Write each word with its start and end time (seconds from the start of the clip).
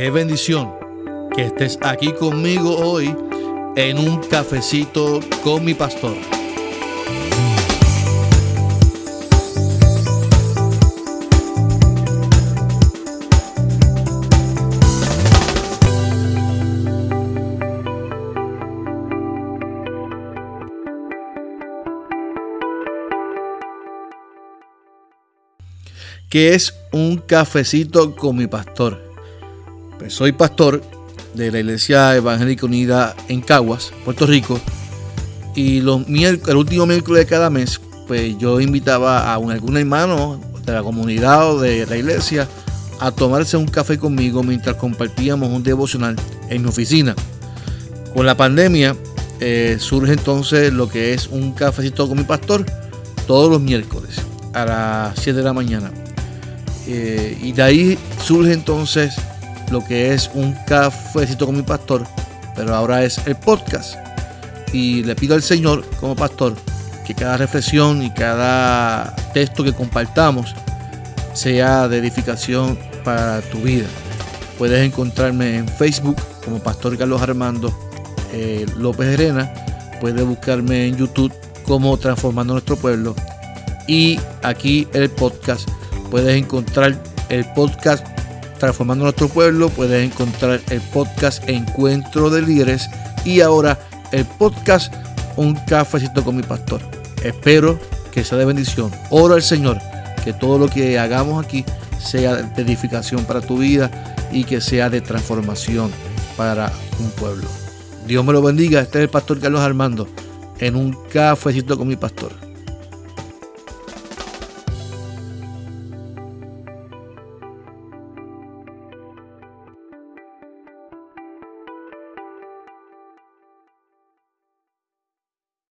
Qué 0.00 0.10
bendición 0.10 0.72
que 1.34 1.46
estés 1.46 1.76
aquí 1.82 2.12
conmigo 2.12 2.76
hoy 2.76 3.16
en 3.74 3.98
un 3.98 4.22
cafecito 4.22 5.18
con 5.42 5.64
mi 5.64 5.74
pastor. 5.74 6.14
¿Qué 26.30 26.54
es 26.54 26.72
un 26.92 27.16
cafecito 27.16 28.14
con 28.14 28.36
mi 28.36 28.46
pastor? 28.46 29.07
Pues 29.98 30.14
soy 30.14 30.32
pastor 30.32 30.82
de 31.34 31.50
la 31.50 31.58
Iglesia 31.58 32.14
Evangélica 32.14 32.66
Unida 32.66 33.16
en 33.28 33.40
Caguas, 33.40 33.92
Puerto 34.04 34.26
Rico. 34.26 34.60
Y 35.54 35.80
los 35.80 36.06
el 36.08 36.56
último 36.56 36.86
miércoles 36.86 37.24
de 37.24 37.26
cada 37.26 37.50
mes, 37.50 37.80
pues 38.06 38.38
yo 38.38 38.60
invitaba 38.60 39.32
a 39.32 39.34
algún 39.34 39.76
hermano 39.76 40.40
de 40.64 40.72
la 40.72 40.82
comunidad 40.82 41.50
o 41.50 41.60
de 41.60 41.84
la 41.86 41.96
iglesia 41.96 42.46
a 43.00 43.10
tomarse 43.10 43.56
un 43.56 43.66
café 43.66 43.98
conmigo 43.98 44.42
mientras 44.42 44.76
compartíamos 44.76 45.48
un 45.50 45.62
devocional 45.62 46.16
en 46.48 46.62
mi 46.62 46.68
oficina. 46.68 47.16
Con 48.14 48.24
la 48.26 48.36
pandemia 48.36 48.96
eh, 49.40 49.76
surge 49.80 50.12
entonces 50.12 50.72
lo 50.72 50.88
que 50.88 51.14
es 51.14 51.26
un 51.28 51.52
cafecito 51.52 52.08
con 52.08 52.18
mi 52.18 52.24
pastor 52.24 52.64
todos 53.26 53.50
los 53.50 53.60
miércoles 53.60 54.20
a 54.54 54.64
las 54.64 55.20
7 55.20 55.38
de 55.38 55.44
la 55.44 55.52
mañana. 55.52 55.90
Eh, 56.86 57.38
y 57.42 57.52
de 57.52 57.62
ahí 57.62 57.98
surge 58.24 58.52
entonces 58.52 59.14
lo 59.70 59.84
que 59.84 60.12
es 60.12 60.30
un 60.34 60.52
cafecito 60.66 61.46
con 61.46 61.56
mi 61.56 61.62
pastor, 61.62 62.06
pero 62.54 62.74
ahora 62.74 63.04
es 63.04 63.18
el 63.26 63.36
podcast. 63.36 63.94
Y 64.72 65.02
le 65.04 65.14
pido 65.14 65.34
al 65.34 65.42
Señor 65.42 65.84
como 66.00 66.14
pastor 66.14 66.54
que 67.06 67.14
cada 67.14 67.36
reflexión 67.36 68.02
y 68.02 68.10
cada 68.10 69.14
texto 69.32 69.64
que 69.64 69.72
compartamos 69.72 70.54
sea 71.32 71.88
de 71.88 71.98
edificación 71.98 72.78
para 73.04 73.40
tu 73.40 73.58
vida. 73.58 73.86
Puedes 74.58 74.84
encontrarme 74.84 75.56
en 75.56 75.68
Facebook 75.68 76.16
como 76.44 76.58
Pastor 76.58 76.98
Carlos 76.98 77.22
Armando 77.22 77.72
eh, 78.32 78.66
López 78.76 79.08
Herena. 79.08 79.52
Puedes 80.00 80.24
buscarme 80.24 80.86
en 80.86 80.96
YouTube 80.96 81.32
como 81.64 81.96
Transformando 81.96 82.54
Nuestro 82.54 82.76
Pueblo. 82.76 83.14
Y 83.86 84.20
aquí 84.42 84.86
el 84.92 85.08
podcast 85.08 85.68
Puedes 86.10 86.36
encontrar 86.36 86.96
el 87.28 87.44
podcast 87.52 88.06
Transformando 88.58 89.04
Nuestro 89.04 89.28
Pueblo, 89.28 89.68
puedes 89.70 90.04
encontrar 90.04 90.60
el 90.70 90.80
podcast 90.80 91.48
Encuentro 91.48 92.28
de 92.28 92.42
Líderes 92.42 92.88
y 93.24 93.40
ahora 93.40 93.78
el 94.10 94.24
podcast 94.24 94.92
Un 95.36 95.54
Cafecito 95.54 96.24
con 96.24 96.36
mi 96.36 96.42
Pastor. 96.42 96.80
Espero 97.22 97.78
que 98.10 98.24
sea 98.24 98.38
de 98.38 98.44
bendición. 98.44 98.90
Oro 99.10 99.34
al 99.34 99.42
Señor 99.42 99.78
que 100.24 100.32
todo 100.32 100.58
lo 100.58 100.68
que 100.68 100.98
hagamos 100.98 101.44
aquí 101.44 101.64
sea 101.98 102.36
de 102.36 102.62
edificación 102.62 103.24
para 103.24 103.40
tu 103.40 103.58
vida 103.58 103.90
y 104.32 104.44
que 104.44 104.60
sea 104.60 104.90
de 104.90 105.00
transformación 105.00 105.90
para 106.36 106.72
un 106.98 107.10
pueblo. 107.12 107.46
Dios 108.06 108.24
me 108.24 108.32
lo 108.32 108.42
bendiga. 108.42 108.80
Este 108.80 108.98
es 108.98 109.04
el 109.04 109.10
pastor 109.10 109.38
Carlos 109.38 109.60
Armando 109.60 110.08
en 110.58 110.74
un 110.74 110.96
cafecito 111.12 111.78
con 111.78 111.86
mi 111.86 111.96
pastor. 111.96 112.47